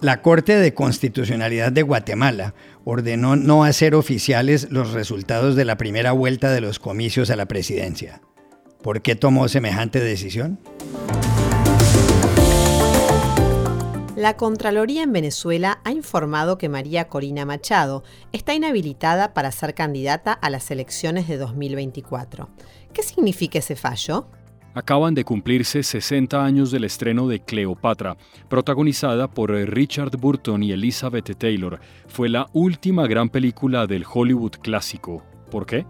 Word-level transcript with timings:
La 0.00 0.22
Corte 0.22 0.56
de 0.56 0.74
Constitucionalidad 0.74 1.72
de 1.72 1.82
Guatemala 1.82 2.54
ordenó 2.84 3.34
no 3.34 3.64
hacer 3.64 3.96
oficiales 3.96 4.68
los 4.70 4.92
resultados 4.92 5.56
de 5.56 5.64
la 5.64 5.76
primera 5.76 6.12
vuelta 6.12 6.52
de 6.52 6.60
los 6.60 6.78
comicios 6.78 7.30
a 7.30 7.36
la 7.36 7.46
presidencia. 7.46 8.20
¿Por 8.80 9.02
qué 9.02 9.16
tomó 9.16 9.48
semejante 9.48 9.98
decisión? 9.98 10.60
La 14.14 14.36
Contraloría 14.36 15.02
en 15.02 15.12
Venezuela 15.12 15.80
ha 15.84 15.90
informado 15.90 16.58
que 16.58 16.68
María 16.68 17.08
Corina 17.08 17.44
Machado 17.44 18.04
está 18.32 18.54
inhabilitada 18.54 19.34
para 19.34 19.50
ser 19.50 19.74
candidata 19.74 20.32
a 20.32 20.48
las 20.48 20.70
elecciones 20.70 21.26
de 21.26 21.38
2024. 21.38 22.48
¿Qué 22.92 23.02
significa 23.02 23.58
ese 23.58 23.74
fallo? 23.74 24.28
Acaban 24.74 25.14
de 25.14 25.24
cumplirse 25.24 25.82
60 25.82 26.44
años 26.44 26.70
del 26.70 26.84
estreno 26.84 27.26
de 27.26 27.40
Cleopatra, 27.40 28.16
protagonizada 28.48 29.28
por 29.28 29.50
Richard 29.50 30.16
Burton 30.18 30.62
y 30.62 30.72
Elizabeth 30.72 31.36
Taylor. 31.36 31.80
Fue 32.06 32.28
la 32.28 32.46
última 32.52 33.06
gran 33.06 33.28
película 33.28 33.86
del 33.86 34.04
Hollywood 34.10 34.52
clásico. 34.62 35.24
¿Por 35.50 35.66
qué? 35.66 35.86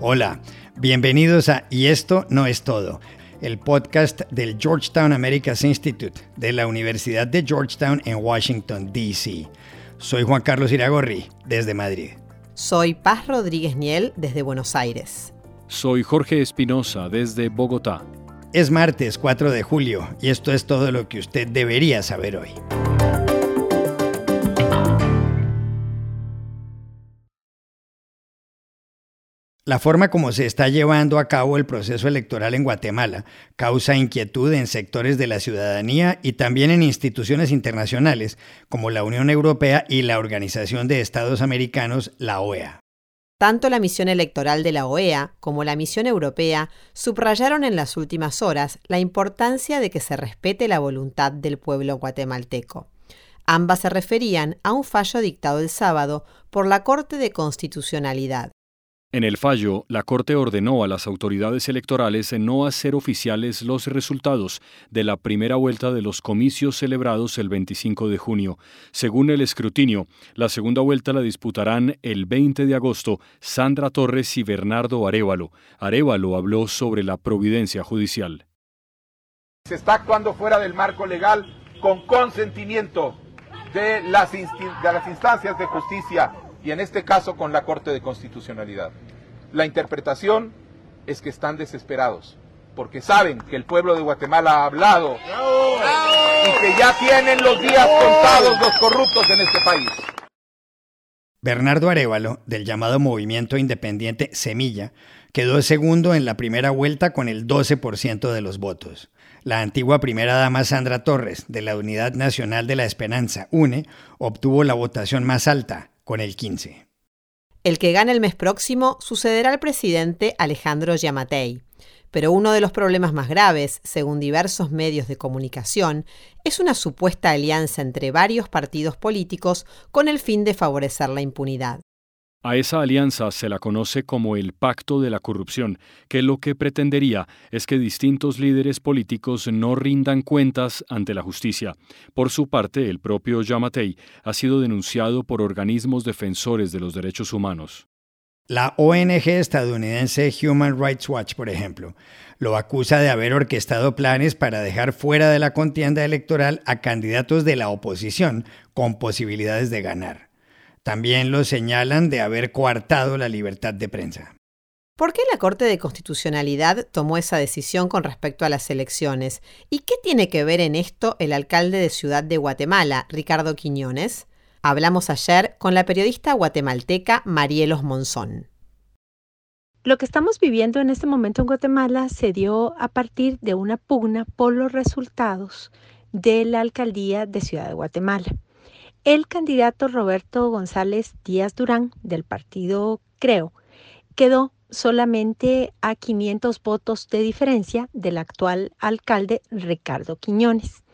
Hola, 0.00 0.40
bienvenidos 0.76 1.48
a 1.48 1.64
Y 1.70 1.86
esto 1.86 2.26
no 2.28 2.46
es 2.46 2.62
todo, 2.62 3.00
el 3.40 3.58
podcast 3.58 4.22
del 4.30 4.56
Georgetown 4.58 5.12
Americas 5.12 5.64
Institute 5.64 6.20
de 6.36 6.52
la 6.52 6.66
Universidad 6.66 7.26
de 7.26 7.42
Georgetown 7.42 8.00
en 8.04 8.18
Washington, 8.18 8.92
D.C. 8.92 9.48
Soy 9.98 10.22
Juan 10.22 10.42
Carlos 10.42 10.72
Iragorri, 10.72 11.26
desde 11.46 11.74
Madrid. 11.74 12.10
Soy 12.54 12.94
Paz 12.94 13.26
Rodríguez 13.26 13.74
Niel 13.74 14.12
desde 14.14 14.42
Buenos 14.42 14.76
Aires. 14.76 15.34
Soy 15.66 16.04
Jorge 16.04 16.40
Espinosa 16.40 17.08
desde 17.08 17.48
Bogotá. 17.48 18.02
Es 18.52 18.70
martes 18.70 19.18
4 19.18 19.50
de 19.50 19.64
julio 19.64 20.08
y 20.22 20.28
esto 20.28 20.52
es 20.52 20.64
todo 20.64 20.92
lo 20.92 21.08
que 21.08 21.18
usted 21.18 21.48
debería 21.48 22.04
saber 22.04 22.36
hoy. 22.36 22.50
La 29.66 29.78
forma 29.78 30.10
como 30.10 30.30
se 30.30 30.44
está 30.44 30.68
llevando 30.68 31.18
a 31.18 31.26
cabo 31.26 31.56
el 31.56 31.64
proceso 31.64 32.06
electoral 32.06 32.52
en 32.52 32.64
Guatemala 32.64 33.24
causa 33.56 33.96
inquietud 33.96 34.52
en 34.52 34.66
sectores 34.66 35.16
de 35.16 35.26
la 35.26 35.40
ciudadanía 35.40 36.18
y 36.22 36.34
también 36.34 36.70
en 36.70 36.82
instituciones 36.82 37.50
internacionales 37.50 38.36
como 38.68 38.90
la 38.90 39.04
Unión 39.04 39.30
Europea 39.30 39.86
y 39.88 40.02
la 40.02 40.18
Organización 40.18 40.86
de 40.86 41.00
Estados 41.00 41.40
Americanos, 41.40 42.12
la 42.18 42.40
OEA. 42.40 42.80
Tanto 43.38 43.70
la 43.70 43.80
misión 43.80 44.08
electoral 44.08 44.64
de 44.64 44.72
la 44.72 44.84
OEA 44.84 45.32
como 45.40 45.64
la 45.64 45.76
misión 45.76 46.06
europea 46.06 46.68
subrayaron 46.92 47.64
en 47.64 47.74
las 47.74 47.96
últimas 47.96 48.42
horas 48.42 48.80
la 48.86 48.98
importancia 48.98 49.80
de 49.80 49.88
que 49.88 50.00
se 50.00 50.18
respete 50.18 50.68
la 50.68 50.78
voluntad 50.78 51.32
del 51.32 51.58
pueblo 51.58 51.96
guatemalteco. 51.96 52.88
Ambas 53.46 53.80
se 53.80 53.88
referían 53.88 54.58
a 54.62 54.72
un 54.72 54.84
fallo 54.84 55.20
dictado 55.20 55.58
el 55.58 55.70
sábado 55.70 56.26
por 56.50 56.66
la 56.66 56.84
Corte 56.84 57.16
de 57.16 57.30
Constitucionalidad, 57.30 58.52
en 59.14 59.22
el 59.22 59.36
fallo, 59.36 59.84
la 59.86 60.02
Corte 60.02 60.34
ordenó 60.34 60.82
a 60.82 60.88
las 60.88 61.06
autoridades 61.06 61.68
electorales 61.68 62.32
no 62.32 62.66
hacer 62.66 62.96
oficiales 62.96 63.62
los 63.62 63.86
resultados 63.86 64.60
de 64.90 65.04
la 65.04 65.16
primera 65.16 65.54
vuelta 65.54 65.92
de 65.92 66.02
los 66.02 66.20
comicios 66.20 66.78
celebrados 66.78 67.38
el 67.38 67.48
25 67.48 68.08
de 68.08 68.18
junio. 68.18 68.58
Según 68.90 69.30
el 69.30 69.40
escrutinio, 69.40 70.08
la 70.34 70.48
segunda 70.48 70.82
vuelta 70.82 71.12
la 71.12 71.20
disputarán 71.20 71.96
el 72.02 72.26
20 72.26 72.66
de 72.66 72.74
agosto 72.74 73.20
Sandra 73.38 73.90
Torres 73.90 74.36
y 74.36 74.42
Bernardo 74.42 75.06
Arevalo. 75.06 75.52
Arevalo 75.78 76.34
habló 76.34 76.66
sobre 76.66 77.04
la 77.04 77.16
providencia 77.16 77.84
judicial. 77.84 78.46
Se 79.64 79.76
está 79.76 79.94
actuando 79.94 80.34
fuera 80.34 80.58
del 80.58 80.74
marco 80.74 81.06
legal 81.06 81.46
con 81.80 82.04
consentimiento 82.04 83.14
de 83.72 84.02
las, 84.08 84.32
de 84.32 84.48
las 84.82 85.06
instancias 85.06 85.56
de 85.56 85.66
justicia 85.66 86.32
y 86.64 86.70
en 86.70 86.80
este 86.80 87.04
caso 87.04 87.36
con 87.36 87.52
la 87.52 87.64
Corte 87.64 87.90
de 87.90 88.00
Constitucionalidad. 88.00 88.90
La 89.52 89.66
interpretación 89.66 90.52
es 91.06 91.20
que 91.20 91.28
están 91.28 91.56
desesperados, 91.56 92.38
porque 92.74 93.02
saben 93.02 93.38
que 93.38 93.56
el 93.56 93.64
pueblo 93.64 93.94
de 93.94 94.00
Guatemala 94.00 94.50
ha 94.52 94.64
hablado 94.64 95.16
y 95.16 96.60
que 96.60 96.78
ya 96.78 96.98
tienen 96.98 97.42
los 97.42 97.60
días 97.60 97.86
contados 97.86 98.58
los 98.58 98.78
corruptos 98.78 99.30
en 99.30 99.40
este 99.40 99.60
país. 99.64 99.90
Bernardo 101.42 101.90
Arevalo, 101.90 102.40
del 102.46 102.64
llamado 102.64 102.98
Movimiento 102.98 103.58
Independiente 103.58 104.30
Semilla, 104.32 104.94
quedó 105.32 105.60
segundo 105.60 106.14
en 106.14 106.24
la 106.24 106.38
primera 106.38 106.70
vuelta 106.70 107.12
con 107.12 107.28
el 107.28 107.46
12% 107.46 108.32
de 108.32 108.40
los 108.40 108.58
votos. 108.58 109.10
La 109.42 109.60
antigua 109.60 110.00
primera 110.00 110.36
dama 110.36 110.64
Sandra 110.64 111.04
Torres, 111.04 111.44
de 111.48 111.60
la 111.60 111.76
Unidad 111.76 112.14
Nacional 112.14 112.66
de 112.66 112.76
la 112.76 112.86
Esperanza, 112.86 113.48
UNE, 113.50 113.84
obtuvo 114.16 114.64
la 114.64 114.72
votación 114.72 115.24
más 115.24 115.46
alta, 115.46 115.90
con 116.04 116.20
el 116.20 116.36
15. 116.36 116.86
El 117.64 117.78
que 117.78 117.92
gane 117.92 118.12
el 118.12 118.20
mes 118.20 118.34
próximo 118.34 118.98
sucederá 119.00 119.50
al 119.50 119.58
presidente 119.58 120.34
Alejandro 120.38 120.94
Yamatei. 120.94 121.62
Pero 122.10 122.30
uno 122.30 122.52
de 122.52 122.60
los 122.60 122.70
problemas 122.70 123.12
más 123.12 123.28
graves, 123.28 123.80
según 123.82 124.20
diversos 124.20 124.70
medios 124.70 125.08
de 125.08 125.16
comunicación, 125.16 126.04
es 126.44 126.60
una 126.60 126.74
supuesta 126.74 127.30
alianza 127.30 127.82
entre 127.82 128.12
varios 128.12 128.48
partidos 128.48 128.96
políticos 128.96 129.66
con 129.90 130.06
el 130.06 130.20
fin 130.20 130.44
de 130.44 130.54
favorecer 130.54 131.08
la 131.08 131.22
impunidad. 131.22 131.80
A 132.46 132.56
esa 132.56 132.82
alianza 132.82 133.30
se 133.30 133.48
la 133.48 133.58
conoce 133.58 134.02
como 134.02 134.36
el 134.36 134.52
Pacto 134.52 135.00
de 135.00 135.08
la 135.08 135.18
Corrupción, 135.18 135.78
que 136.08 136.20
lo 136.20 136.36
que 136.36 136.54
pretendería 136.54 137.26
es 137.50 137.66
que 137.66 137.78
distintos 137.78 138.38
líderes 138.38 138.80
políticos 138.80 139.48
no 139.50 139.74
rindan 139.74 140.20
cuentas 140.20 140.84
ante 140.90 141.14
la 141.14 141.22
justicia. 141.22 141.74
Por 142.12 142.28
su 142.28 142.48
parte, 142.48 142.90
el 142.90 143.00
propio 143.00 143.40
Yamatei 143.40 143.96
ha 144.22 144.34
sido 144.34 144.60
denunciado 144.60 145.24
por 145.24 145.40
organismos 145.40 146.04
defensores 146.04 146.70
de 146.70 146.80
los 146.80 146.92
derechos 146.92 147.32
humanos. 147.32 147.88
La 148.46 148.74
ONG 148.76 149.26
estadounidense 149.26 150.30
Human 150.42 150.78
Rights 150.78 151.08
Watch, 151.08 151.36
por 151.36 151.48
ejemplo, 151.48 151.96
lo 152.36 152.58
acusa 152.58 152.98
de 152.98 153.08
haber 153.08 153.32
orquestado 153.32 153.96
planes 153.96 154.34
para 154.34 154.60
dejar 154.60 154.92
fuera 154.92 155.30
de 155.30 155.38
la 155.38 155.54
contienda 155.54 156.04
electoral 156.04 156.60
a 156.66 156.82
candidatos 156.82 157.46
de 157.46 157.56
la 157.56 157.70
oposición 157.70 158.44
con 158.74 158.98
posibilidades 158.98 159.70
de 159.70 159.80
ganar. 159.80 160.33
También 160.84 161.30
lo 161.30 161.44
señalan 161.44 162.10
de 162.10 162.20
haber 162.20 162.52
coartado 162.52 163.16
la 163.16 163.30
libertad 163.30 163.72
de 163.72 163.88
prensa. 163.88 164.36
¿Por 164.96 165.14
qué 165.14 165.22
la 165.32 165.38
Corte 165.38 165.64
de 165.64 165.78
Constitucionalidad 165.78 166.86
tomó 166.86 167.16
esa 167.16 167.38
decisión 167.38 167.88
con 167.88 168.04
respecto 168.04 168.44
a 168.44 168.50
las 168.50 168.68
elecciones? 168.68 169.42
¿Y 169.70 169.78
qué 169.80 169.94
tiene 170.02 170.28
que 170.28 170.44
ver 170.44 170.60
en 170.60 170.74
esto 170.74 171.16
el 171.18 171.32
alcalde 171.32 171.78
de 171.78 171.88
Ciudad 171.88 172.22
de 172.22 172.36
Guatemala, 172.36 173.06
Ricardo 173.08 173.56
Quiñones? 173.56 174.28
Hablamos 174.62 175.08
ayer 175.08 175.56
con 175.58 175.72
la 175.72 175.86
periodista 175.86 176.34
guatemalteca 176.34 177.22
Marielos 177.24 177.82
Monzón. 177.82 178.48
Lo 179.84 179.96
que 179.96 180.04
estamos 180.04 180.38
viviendo 180.38 180.80
en 180.80 180.90
este 180.90 181.06
momento 181.06 181.42
en 181.42 181.46
Guatemala 181.46 182.10
se 182.10 182.34
dio 182.34 182.74
a 182.78 182.88
partir 182.88 183.38
de 183.40 183.54
una 183.54 183.78
pugna 183.78 184.26
por 184.36 184.52
los 184.52 184.70
resultados 184.70 185.72
de 186.12 186.44
la 186.44 186.60
alcaldía 186.60 187.24
de 187.24 187.40
Ciudad 187.40 187.68
de 187.68 187.74
Guatemala. 187.74 188.26
El 189.04 189.28
candidato 189.28 189.88
Roberto 189.88 190.48
González 190.48 191.14
Díaz 191.26 191.54
Durán 191.54 191.92
del 192.02 192.24
partido 192.24 193.02
Creo 193.18 193.52
quedó 194.14 194.54
solamente 194.70 195.74
a 195.82 195.94
500 195.94 196.62
votos 196.62 197.08
de 197.08 197.20
diferencia 197.20 197.90
del 197.92 198.16
actual 198.16 198.72
alcalde 198.78 199.42
Ricardo 199.50 200.16
Quiñones 200.16 200.84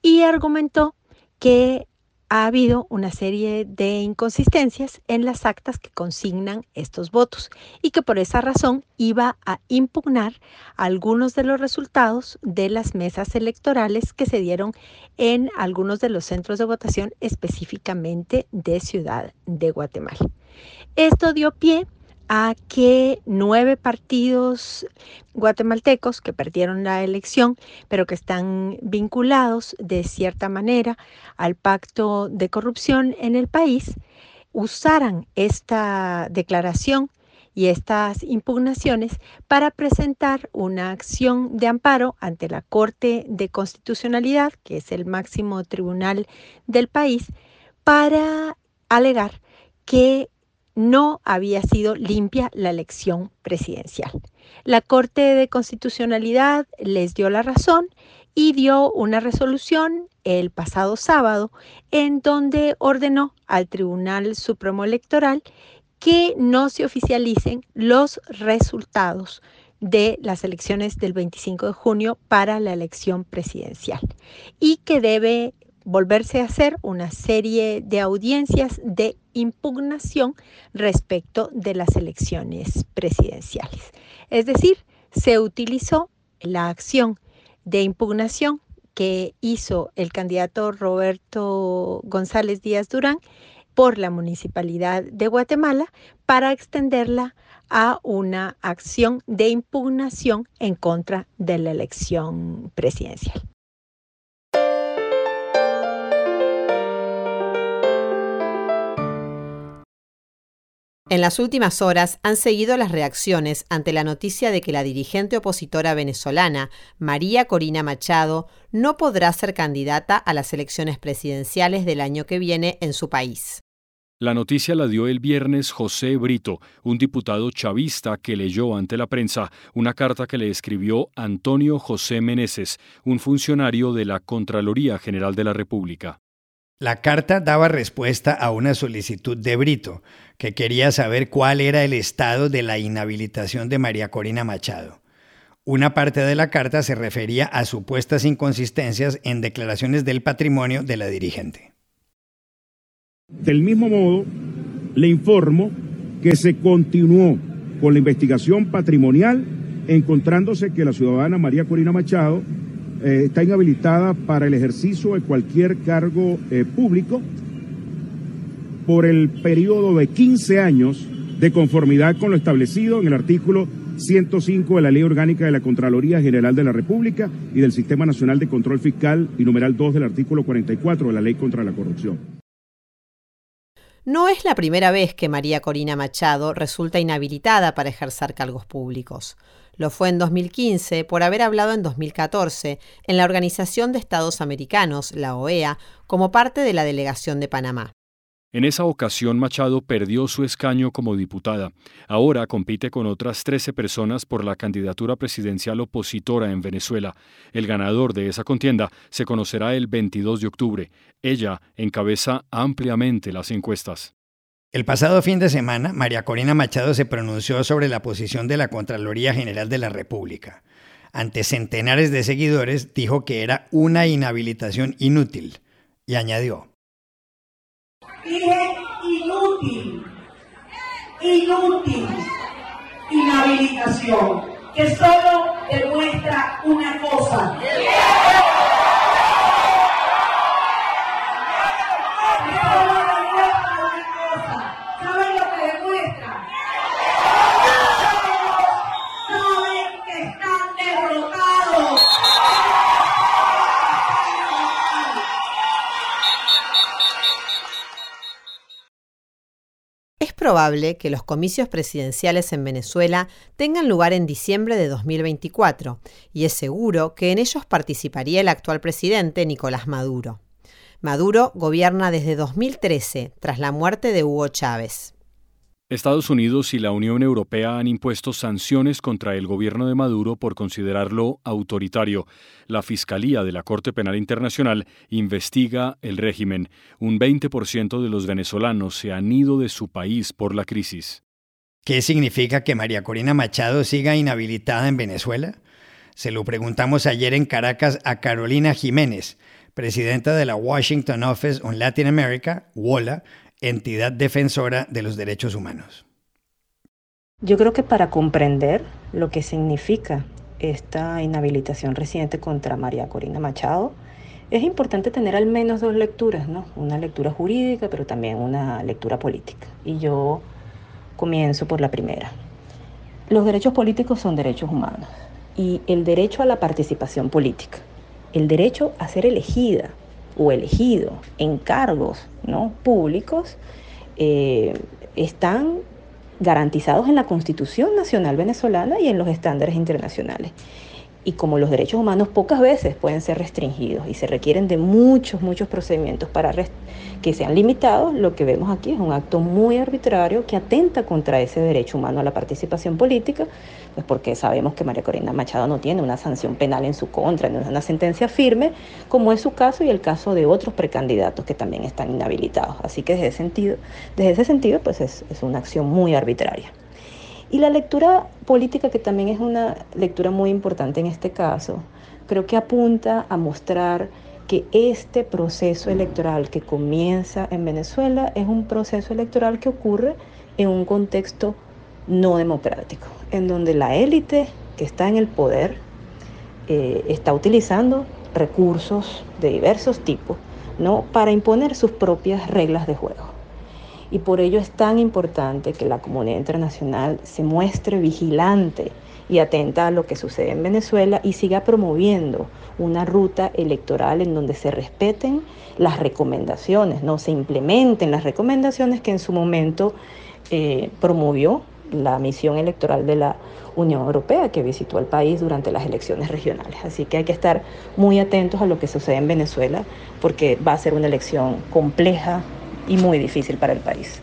y 0.00 0.22
argumentó 0.22 0.94
que 1.38 1.88
ha 2.34 2.46
habido 2.46 2.86
una 2.88 3.10
serie 3.10 3.66
de 3.66 4.00
inconsistencias 4.00 5.02
en 5.06 5.26
las 5.26 5.44
actas 5.44 5.78
que 5.78 5.90
consignan 5.90 6.64
estos 6.72 7.10
votos 7.10 7.50
y 7.82 7.90
que 7.90 8.00
por 8.00 8.18
esa 8.18 8.40
razón 8.40 8.86
iba 8.96 9.36
a 9.44 9.60
impugnar 9.68 10.40
algunos 10.74 11.34
de 11.34 11.44
los 11.44 11.60
resultados 11.60 12.38
de 12.40 12.70
las 12.70 12.94
mesas 12.94 13.34
electorales 13.34 14.14
que 14.14 14.24
se 14.24 14.40
dieron 14.40 14.72
en 15.18 15.50
algunos 15.58 16.00
de 16.00 16.08
los 16.08 16.24
centros 16.24 16.58
de 16.58 16.64
votación 16.64 17.12
específicamente 17.20 18.46
de 18.50 18.80
Ciudad 18.80 19.34
de 19.44 19.70
Guatemala. 19.70 20.30
Esto 20.96 21.34
dio 21.34 21.50
pie 21.50 21.80
a 21.80 21.86
que 22.68 23.20
nueve 23.26 23.76
partidos 23.76 24.86
guatemaltecos 25.34 26.20
que 26.20 26.32
perdieron 26.32 26.82
la 26.84 27.04
elección, 27.04 27.56
pero 27.88 28.06
que 28.06 28.14
están 28.14 28.78
vinculados 28.80 29.76
de 29.78 30.02
cierta 30.04 30.48
manera 30.48 30.96
al 31.36 31.54
pacto 31.54 32.28
de 32.28 32.48
corrupción 32.48 33.14
en 33.18 33.36
el 33.36 33.48
país, 33.48 33.94
usaran 34.52 35.26
esta 35.34 36.28
declaración 36.30 37.10
y 37.54 37.66
estas 37.66 38.22
impugnaciones 38.22 39.18
para 39.46 39.70
presentar 39.70 40.48
una 40.52 40.90
acción 40.90 41.56
de 41.58 41.66
amparo 41.66 42.16
ante 42.18 42.48
la 42.48 42.62
Corte 42.62 43.26
de 43.28 43.50
Constitucionalidad, 43.50 44.54
que 44.64 44.78
es 44.78 44.90
el 44.90 45.04
máximo 45.04 45.62
tribunal 45.64 46.26
del 46.66 46.88
país, 46.88 47.26
para 47.84 48.56
alegar 48.88 49.42
que 49.84 50.30
no 50.74 51.20
había 51.24 51.62
sido 51.62 51.94
limpia 51.94 52.50
la 52.54 52.70
elección 52.70 53.30
presidencial. 53.42 54.10
La 54.64 54.80
Corte 54.80 55.20
de 55.20 55.48
Constitucionalidad 55.48 56.66
les 56.78 57.14
dio 57.14 57.30
la 57.30 57.42
razón 57.42 57.88
y 58.34 58.52
dio 58.52 58.90
una 58.92 59.20
resolución 59.20 60.08
el 60.24 60.50
pasado 60.50 60.96
sábado 60.96 61.50
en 61.90 62.20
donde 62.20 62.76
ordenó 62.78 63.34
al 63.46 63.68
Tribunal 63.68 64.34
Supremo 64.36 64.84
Electoral 64.84 65.42
que 65.98 66.34
no 66.36 66.68
se 66.68 66.84
oficialicen 66.84 67.64
los 67.74 68.20
resultados 68.26 69.42
de 69.80 70.18
las 70.22 70.44
elecciones 70.44 70.96
del 70.96 71.12
25 71.12 71.66
de 71.66 71.72
junio 71.72 72.18
para 72.28 72.60
la 72.60 72.72
elección 72.72 73.24
presidencial 73.24 74.00
y 74.60 74.78
que 74.78 75.00
debe 75.00 75.54
volverse 75.84 76.40
a 76.40 76.44
hacer 76.44 76.76
una 76.82 77.10
serie 77.10 77.82
de 77.84 78.00
audiencias 78.00 78.80
de 78.84 79.16
impugnación 79.32 80.34
respecto 80.72 81.50
de 81.52 81.74
las 81.74 81.96
elecciones 81.96 82.84
presidenciales. 82.94 83.92
Es 84.30 84.46
decir, 84.46 84.78
se 85.10 85.38
utilizó 85.38 86.10
la 86.40 86.68
acción 86.68 87.18
de 87.64 87.82
impugnación 87.82 88.60
que 88.94 89.34
hizo 89.40 89.90
el 89.96 90.12
candidato 90.12 90.72
Roberto 90.72 92.00
González 92.04 92.60
Díaz 92.62 92.88
Durán 92.88 93.18
por 93.74 93.98
la 93.98 94.10
Municipalidad 94.10 95.02
de 95.02 95.28
Guatemala 95.28 95.86
para 96.26 96.52
extenderla 96.52 97.34
a 97.70 98.00
una 98.02 98.58
acción 98.60 99.22
de 99.26 99.48
impugnación 99.48 100.46
en 100.58 100.74
contra 100.74 101.26
de 101.38 101.56
la 101.56 101.70
elección 101.70 102.70
presidencial. 102.74 103.51
En 111.12 111.20
las 111.20 111.38
últimas 111.38 111.82
horas 111.82 112.18
han 112.22 112.36
seguido 112.36 112.74
las 112.78 112.90
reacciones 112.90 113.66
ante 113.68 113.92
la 113.92 114.02
noticia 114.02 114.50
de 114.50 114.62
que 114.62 114.72
la 114.72 114.82
dirigente 114.82 115.36
opositora 115.36 115.92
venezolana, 115.92 116.70
María 116.98 117.44
Corina 117.44 117.82
Machado, 117.82 118.46
no 118.70 118.96
podrá 118.96 119.30
ser 119.34 119.52
candidata 119.52 120.16
a 120.16 120.32
las 120.32 120.54
elecciones 120.54 120.98
presidenciales 120.98 121.84
del 121.84 122.00
año 122.00 122.24
que 122.24 122.38
viene 122.38 122.78
en 122.80 122.94
su 122.94 123.10
país. 123.10 123.60
La 124.20 124.32
noticia 124.32 124.74
la 124.74 124.88
dio 124.88 125.06
el 125.06 125.20
viernes 125.20 125.70
José 125.70 126.16
Brito, 126.16 126.60
un 126.82 126.96
diputado 126.96 127.50
chavista 127.50 128.16
que 128.16 128.34
leyó 128.34 128.74
ante 128.74 128.96
la 128.96 129.06
prensa 129.06 129.52
una 129.74 129.92
carta 129.92 130.26
que 130.26 130.38
le 130.38 130.48
escribió 130.48 131.10
Antonio 131.14 131.78
José 131.78 132.22
Meneses, 132.22 132.78
un 133.04 133.18
funcionario 133.18 133.92
de 133.92 134.06
la 134.06 134.20
Contraloría 134.20 134.98
General 134.98 135.34
de 135.34 135.44
la 135.44 135.52
República. 135.52 136.22
La 136.82 136.96
carta 136.96 137.38
daba 137.38 137.68
respuesta 137.68 138.32
a 138.32 138.50
una 138.50 138.74
solicitud 138.74 139.36
de 139.36 139.54
Brito, 139.54 140.02
que 140.36 140.52
quería 140.52 140.90
saber 140.90 141.30
cuál 141.30 141.60
era 141.60 141.84
el 141.84 141.92
estado 141.92 142.48
de 142.48 142.64
la 142.64 142.76
inhabilitación 142.76 143.68
de 143.68 143.78
María 143.78 144.10
Corina 144.10 144.42
Machado. 144.42 145.00
Una 145.64 145.94
parte 145.94 146.22
de 146.22 146.34
la 146.34 146.50
carta 146.50 146.82
se 146.82 146.96
refería 146.96 147.44
a 147.44 147.66
supuestas 147.66 148.24
inconsistencias 148.24 149.20
en 149.22 149.40
declaraciones 149.40 150.04
del 150.04 150.22
patrimonio 150.24 150.82
de 150.82 150.96
la 150.96 151.06
dirigente. 151.06 151.72
Del 153.28 153.62
mismo 153.62 153.88
modo, 153.88 154.24
le 154.96 155.06
informo 155.06 155.70
que 156.20 156.34
se 156.34 156.56
continuó 156.56 157.38
con 157.80 157.92
la 157.92 158.00
investigación 158.00 158.72
patrimonial 158.72 159.44
encontrándose 159.86 160.72
que 160.72 160.84
la 160.84 160.92
ciudadana 160.92 161.38
María 161.38 161.64
Corina 161.64 161.92
Machado 161.92 162.42
eh, 163.04 163.24
está 163.26 163.42
inhabilitada 163.42 164.14
para 164.14 164.46
el 164.46 164.54
ejercicio 164.54 165.14
de 165.14 165.20
cualquier 165.20 165.78
cargo 165.78 166.38
eh, 166.50 166.64
público 166.64 167.20
por 168.86 169.06
el 169.06 169.28
periodo 169.28 169.96
de 169.96 170.06
15 170.06 170.60
años 170.60 171.06
de 171.38 171.52
conformidad 171.52 172.16
con 172.18 172.30
lo 172.30 172.36
establecido 172.36 173.00
en 173.00 173.08
el 173.08 173.14
artículo 173.14 173.66
105 173.96 174.76
de 174.76 174.82
la 174.82 174.90
Ley 174.90 175.02
Orgánica 175.02 175.44
de 175.44 175.50
la 175.50 175.60
Contraloría 175.60 176.20
General 176.20 176.54
de 176.54 176.64
la 176.64 176.72
República 176.72 177.28
y 177.54 177.60
del 177.60 177.72
Sistema 177.72 178.06
Nacional 178.06 178.38
de 178.38 178.48
Control 178.48 178.78
Fiscal 178.78 179.28
y 179.38 179.44
numeral 179.44 179.76
2 179.76 179.94
del 179.94 180.04
artículo 180.04 180.44
44 180.44 181.08
de 181.08 181.12
la 181.12 181.20
Ley 181.20 181.34
contra 181.34 181.64
la 181.64 181.72
Corrupción. 181.72 182.31
No 184.04 184.28
es 184.28 184.44
la 184.44 184.56
primera 184.56 184.90
vez 184.90 185.14
que 185.14 185.28
María 185.28 185.60
Corina 185.60 185.94
Machado 185.94 186.54
resulta 186.54 186.98
inhabilitada 186.98 187.76
para 187.76 187.88
ejercer 187.88 188.34
cargos 188.34 188.66
públicos. 188.66 189.36
Lo 189.76 189.90
fue 189.90 190.08
en 190.08 190.18
2015 190.18 191.04
por 191.04 191.22
haber 191.22 191.40
hablado 191.40 191.72
en 191.72 191.84
2014 191.84 192.80
en 193.06 193.16
la 193.16 193.24
Organización 193.24 193.92
de 193.92 194.00
Estados 194.00 194.40
Americanos, 194.40 195.12
la 195.12 195.36
OEA, 195.36 195.78
como 196.08 196.32
parte 196.32 196.62
de 196.62 196.72
la 196.72 196.82
delegación 196.82 197.38
de 197.38 197.46
Panamá. 197.46 197.92
En 198.54 198.64
esa 198.64 198.84
ocasión 198.84 199.38
Machado 199.38 199.80
perdió 199.80 200.28
su 200.28 200.44
escaño 200.44 200.90
como 200.90 201.16
diputada. 201.16 201.72
Ahora 202.06 202.46
compite 202.46 202.90
con 202.90 203.06
otras 203.06 203.44
13 203.44 203.72
personas 203.72 204.26
por 204.26 204.44
la 204.44 204.56
candidatura 204.56 205.16
presidencial 205.16 205.80
opositora 205.80 206.52
en 206.52 206.60
Venezuela. 206.60 207.16
El 207.54 207.66
ganador 207.66 208.12
de 208.12 208.28
esa 208.28 208.44
contienda 208.44 208.90
se 209.08 209.24
conocerá 209.24 209.74
el 209.74 209.86
22 209.86 210.42
de 210.42 210.46
octubre. 210.46 210.90
Ella 211.22 211.62
encabeza 211.76 212.44
ampliamente 212.50 213.32
las 213.32 213.50
encuestas. 213.50 214.14
El 214.70 214.84
pasado 214.84 215.22
fin 215.22 215.38
de 215.38 215.48
semana, 215.48 215.94
María 215.94 216.24
Corina 216.24 216.52
Machado 216.54 216.92
se 216.92 217.06
pronunció 217.06 217.64
sobre 217.64 217.88
la 217.88 218.02
posición 218.02 218.48
de 218.48 218.58
la 218.58 218.68
Contraloría 218.68 219.32
General 219.32 219.70
de 219.70 219.78
la 219.78 219.88
República. 219.88 220.62
Ante 221.12 221.42
centenares 221.44 222.10
de 222.10 222.22
seguidores, 222.22 222.92
dijo 222.92 223.24
que 223.24 223.42
era 223.42 223.66
una 223.70 224.06
inhabilitación 224.06 224.94
inútil 224.98 225.58
y 226.06 226.16
añadió. 226.16 226.68
Dije 228.24 228.56
inútil, 229.04 230.04
inútil 231.24 232.08
inhabilitación, 233.10 234.42
que 234.74 234.94
solo 234.96 235.54
demuestra 235.70 236.60
una 236.64 236.98
cosa. 237.00 237.58
Probable 260.52 260.98
que 260.98 261.08
los 261.08 261.22
comicios 261.22 261.66
presidenciales 261.68 262.52
en 262.52 262.62
Venezuela 262.62 263.26
tengan 263.56 263.88
lugar 263.88 264.12
en 264.12 264.26
diciembre 264.26 264.76
de 264.76 264.86
2024 264.86 265.98
y 266.34 266.44
es 266.44 266.52
seguro 266.52 267.14
que 267.14 267.32
en 267.32 267.38
ellos 267.38 267.64
participaría 267.64 268.42
el 268.42 268.48
actual 268.48 268.78
presidente 268.82 269.46
Nicolás 269.46 269.86
Maduro. 269.86 270.40
Maduro 271.00 271.52
gobierna 271.54 272.10
desde 272.10 272.36
2013, 272.36 273.32
tras 273.40 273.58
la 273.58 273.72
muerte 273.72 274.12
de 274.12 274.24
Hugo 274.24 274.48
Chávez. 274.48 275.14
Estados 275.92 276.30
Unidos 276.30 276.72
y 276.72 276.78
la 276.78 276.90
Unión 276.90 277.22
Europea 277.22 277.78
han 277.78 277.86
impuesto 277.86 278.32
sanciones 278.32 279.02
contra 279.02 279.36
el 279.36 279.46
gobierno 279.46 279.86
de 279.86 279.94
Maduro 279.94 280.36
por 280.36 280.54
considerarlo 280.54 281.40
autoritario. 281.44 282.26
La 282.66 282.82
Fiscalía 282.82 283.44
de 283.44 283.52
la 283.52 283.62
Corte 283.62 283.92
Penal 283.92 284.16
Internacional 284.16 284.86
investiga 285.10 285.98
el 286.00 286.16
régimen. 286.16 286.70
Un 286.98 287.18
20% 287.18 288.02
de 288.02 288.08
los 288.08 288.26
venezolanos 288.26 288.96
se 288.96 289.12
han 289.12 289.30
ido 289.30 289.58
de 289.58 289.68
su 289.68 289.88
país 289.88 290.32
por 290.32 290.54
la 290.54 290.64
crisis. 290.64 291.24
¿Qué 291.84 292.00
significa 292.00 292.64
que 292.64 292.74
María 292.74 293.04
Corina 293.04 293.34
Machado 293.34 293.84
siga 293.84 294.16
inhabilitada 294.16 294.88
en 294.88 294.96
Venezuela? 294.96 295.58
Se 296.14 296.30
lo 296.30 296.44
preguntamos 296.44 297.04
ayer 297.04 297.34
en 297.34 297.44
Caracas 297.44 297.98
a 298.04 298.20
Carolina 298.20 298.72
Jiménez, 298.72 299.36
presidenta 299.74 300.34
de 300.36 300.46
la 300.46 300.56
Washington 300.56 301.22
Office 301.22 301.60
on 301.62 301.78
Latin 301.78 302.06
America, 302.06 302.70
WOLA, 302.74 303.24
entidad 303.62 304.12
defensora 304.12 304.86
de 304.90 305.02
los 305.02 305.16
derechos 305.16 305.54
humanos. 305.54 306.04
Yo 307.40 307.56
creo 307.56 307.72
que 307.72 307.82
para 307.82 308.10
comprender 308.10 308.84
lo 309.12 309.30
que 309.30 309.42
significa 309.42 310.24
esta 310.58 311.22
inhabilitación 311.22 311.94
reciente 311.94 312.38
contra 312.38 312.76
María 312.76 313.08
Corina 313.08 313.40
Machado, 313.40 313.92
es 314.50 314.62
importante 314.62 315.10
tener 315.10 315.34
al 315.34 315.46
menos 315.46 315.80
dos 315.80 315.94
lecturas, 315.94 316.46
¿no? 316.46 316.66
Una 316.76 316.98
lectura 316.98 317.30
jurídica, 317.30 317.88
pero 317.88 318.04
también 318.04 318.36
una 318.36 318.82
lectura 318.82 319.18
política. 319.18 319.66
Y 319.84 319.98
yo 319.98 320.42
Comienzo 321.22 321.66
por 321.66 321.80
la 321.80 321.90
primera. 321.90 322.32
Los 323.28 323.44
derechos 323.44 323.72
políticos 323.72 324.18
son 324.18 324.34
derechos 324.34 324.70
humanos 324.70 325.08
y 325.56 325.80
el 325.86 326.04
derecho 326.04 326.42
a 326.42 326.46
la 326.46 326.58
participación 326.58 327.30
política, 327.30 327.78
el 328.32 328.48
derecho 328.48 328.92
a 328.98 329.06
ser 329.06 329.26
elegida 329.26 329.90
o 330.36 330.52
elegido 330.52 331.12
en 331.38 331.58
cargos 331.58 332.26
¿no? 332.46 332.72
públicos 332.82 333.56
eh, 334.16 334.74
están 335.16 335.78
garantizados 336.40 337.08
en 337.08 337.14
la 337.14 337.24
Constitución 337.24 337.94
Nacional 337.96 338.36
Venezolana 338.36 338.98
y 339.00 339.08
en 339.08 339.18
los 339.18 339.28
estándares 339.28 339.74
internacionales 339.74 340.52
y 341.24 341.32
como 341.32 341.58
los 341.58 341.70
derechos 341.70 342.00
humanos 342.00 342.28
pocas 342.28 342.60
veces 342.60 342.96
pueden 342.96 343.20
ser 343.20 343.38
restringidos 343.38 344.08
y 344.08 344.14
se 344.14 344.26
requieren 344.26 344.66
de 344.66 344.76
muchos, 344.76 345.40
muchos 345.40 345.68
procedimientos 345.68 346.28
para 346.28 346.52
que 347.22 347.32
sean 347.32 347.54
limitados, 347.54 348.12
lo 348.12 348.34
que 348.34 348.44
vemos 348.44 348.70
aquí 348.70 348.92
es 348.92 348.98
un 348.98 349.12
acto 349.12 349.38
muy 349.38 349.78
arbitrario 349.78 350.44
que 350.46 350.56
atenta 350.56 351.04
contra 351.04 351.40
ese 351.40 351.60
derecho 351.60 351.96
humano 351.96 352.20
a 352.20 352.24
la 352.24 352.34
participación 352.34 352.96
política, 352.96 353.46
pues 353.94 354.04
porque 354.04 354.34
sabemos 354.34 354.74
que 354.74 354.84
María 354.84 355.02
Corina 355.02 355.32
Machado 355.32 355.68
no 355.68 355.78
tiene 355.78 356.02
una 356.02 356.16
sanción 356.16 356.56
penal 356.56 356.84
en 356.84 356.94
su 356.94 357.10
contra, 357.10 357.48
no 357.48 357.60
es 357.60 357.68
una 357.68 357.82
sentencia 357.82 358.28
firme, 358.28 358.72
como 359.08 359.32
es 359.32 359.40
su 359.40 359.54
caso 359.54 359.84
y 359.84 359.90
el 359.90 360.00
caso 360.00 360.34
de 360.34 360.46
otros 360.46 360.74
precandidatos 360.74 361.44
que 361.44 361.54
también 361.54 361.84
están 361.84 362.10
inhabilitados. 362.10 362.76
Así 362.82 363.02
que 363.02 363.14
desde 363.14 363.28
ese 363.28 363.36
sentido, 363.38 363.76
desde 364.16 364.32
ese 364.32 364.44
sentido 364.44 364.80
pues 364.80 365.00
es, 365.00 365.24
es 365.30 365.42
una 365.42 365.58
acción 365.58 365.86
muy 365.86 366.14
arbitraria. 366.14 366.72
Y 367.52 367.58
la 367.58 367.68
lectura 367.68 368.28
política, 368.46 368.88
que 368.88 368.98
también 368.98 369.28
es 369.28 369.38
una 369.38 369.76
lectura 369.94 370.30
muy 370.30 370.48
importante 370.48 371.00
en 371.00 371.06
este 371.06 371.32
caso, 371.32 371.80
creo 372.26 372.46
que 372.46 372.56
apunta 372.56 373.26
a 373.28 373.36
mostrar 373.36 374.08
que 374.48 374.64
este 374.72 375.22
proceso 375.22 375.90
electoral 375.90 376.48
que 376.48 376.62
comienza 376.62 377.46
en 377.50 377.66
Venezuela 377.66 378.32
es 378.34 378.48
un 378.48 378.64
proceso 378.64 379.12
electoral 379.12 379.58
que 379.58 379.68
ocurre 379.68 380.16
en 380.56 380.70
un 380.70 380.86
contexto 380.86 381.54
no 382.06 382.38
democrático, 382.38 383.08
en 383.32 383.48
donde 383.48 383.74
la 383.74 383.96
élite 383.96 384.48
que 384.78 384.84
está 384.84 385.06
en 385.08 385.18
el 385.18 385.26
poder 385.26 385.76
eh, 386.68 387.04
está 387.08 387.34
utilizando 387.34 388.06
recursos 388.34 389.26
de 389.42 389.50
diversos 389.50 390.00
tipos 390.00 390.38
¿no? 390.78 391.04
para 391.12 391.32
imponer 391.32 391.74
sus 391.74 391.90
propias 391.90 392.48
reglas 392.48 392.86
de 392.86 392.94
juego 392.94 393.31
y 394.12 394.18
por 394.18 394.40
ello 394.40 394.60
es 394.60 394.70
tan 394.70 394.98
importante 394.98 395.72
que 395.72 395.86
la 395.86 395.98
comunidad 395.98 396.36
internacional 396.36 397.18
se 397.24 397.42
muestre 397.42 397.98
vigilante 397.98 398.92
y 399.28 399.38
atenta 399.38 399.86
a 399.86 399.90
lo 399.90 400.06
que 400.06 400.16
sucede 400.16 400.50
en 400.50 400.62
Venezuela 400.62 401.20
y 401.24 401.32
siga 401.32 401.64
promoviendo 401.64 402.46
una 402.78 403.06
ruta 403.06 403.50
electoral 403.54 404.20
en 404.20 404.34
donde 404.34 404.52
se 404.54 404.70
respeten 404.70 405.42
las 405.78 405.98
recomendaciones, 405.98 407.02
no 407.02 407.16
se 407.18 407.30
implementen 407.30 408.10
las 408.10 408.24
recomendaciones 408.24 409.00
que 409.00 409.12
en 409.12 409.18
su 409.18 409.32
momento 409.32 409.94
eh, 410.50 410.90
promovió 411.00 411.62
la 411.90 412.18
misión 412.18 412.58
electoral 412.58 413.06
de 413.06 413.16
la 413.16 413.36
Unión 413.76 414.02
Europea 414.02 414.50
que 414.50 414.62
visitó 414.62 414.98
el 414.98 415.06
país 415.06 415.40
durante 415.40 415.72
las 415.72 415.86
elecciones 415.86 416.28
regionales. 416.28 416.76
Así 416.84 417.06
que 417.06 417.18
hay 417.18 417.24
que 417.24 417.32
estar 417.32 417.62
muy 417.96 418.18
atentos 418.18 418.60
a 418.60 418.66
lo 418.66 418.78
que 418.78 418.86
sucede 418.86 419.16
en 419.16 419.28
Venezuela 419.28 419.84
porque 420.20 420.56
va 420.56 420.74
a 420.74 420.78
ser 420.78 420.92
una 420.92 421.06
elección 421.06 421.56
compleja, 421.70 422.42
y 422.88 422.96
muy 422.96 423.18
difícil 423.18 423.56
para 423.58 423.72
el 423.72 423.80
país. 423.80 424.20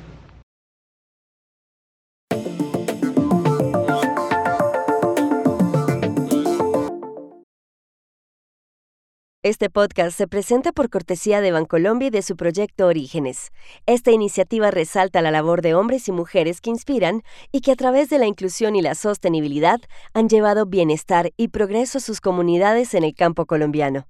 Este 9.41 9.69
podcast 9.69 10.17
se 10.17 10.27
presenta 10.27 10.73
por 10.73 10.89
cortesía 10.89 11.39
de 11.39 11.51
Bancolombia 11.51 12.09
y 12.09 12.11
de 12.11 12.21
su 12.21 12.35
proyecto 12.35 12.87
Orígenes. 12.87 13.51
Esta 13.85 14.11
iniciativa 14.11 14.69
resalta 14.69 15.21
la 15.21 15.31
labor 15.31 15.61
de 15.61 15.73
hombres 15.73 16.07
y 16.07 16.11
mujeres 16.11 16.59
que 16.59 16.69
inspiran 16.69 17.23
y 17.51 17.61
que 17.61 17.71
a 17.71 17.75
través 17.75 18.09
de 18.09 18.19
la 18.19 18.27
inclusión 18.27 18.75
y 18.75 18.81
la 18.81 18.95
sostenibilidad 18.95 19.79
han 20.13 20.27
llevado 20.27 20.65
bienestar 20.65 21.31
y 21.37 21.47
progreso 21.47 21.99
a 21.99 22.01
sus 22.01 22.21
comunidades 22.21 22.93
en 22.93 23.05
el 23.05 23.15
campo 23.15 23.45
colombiano. 23.45 24.07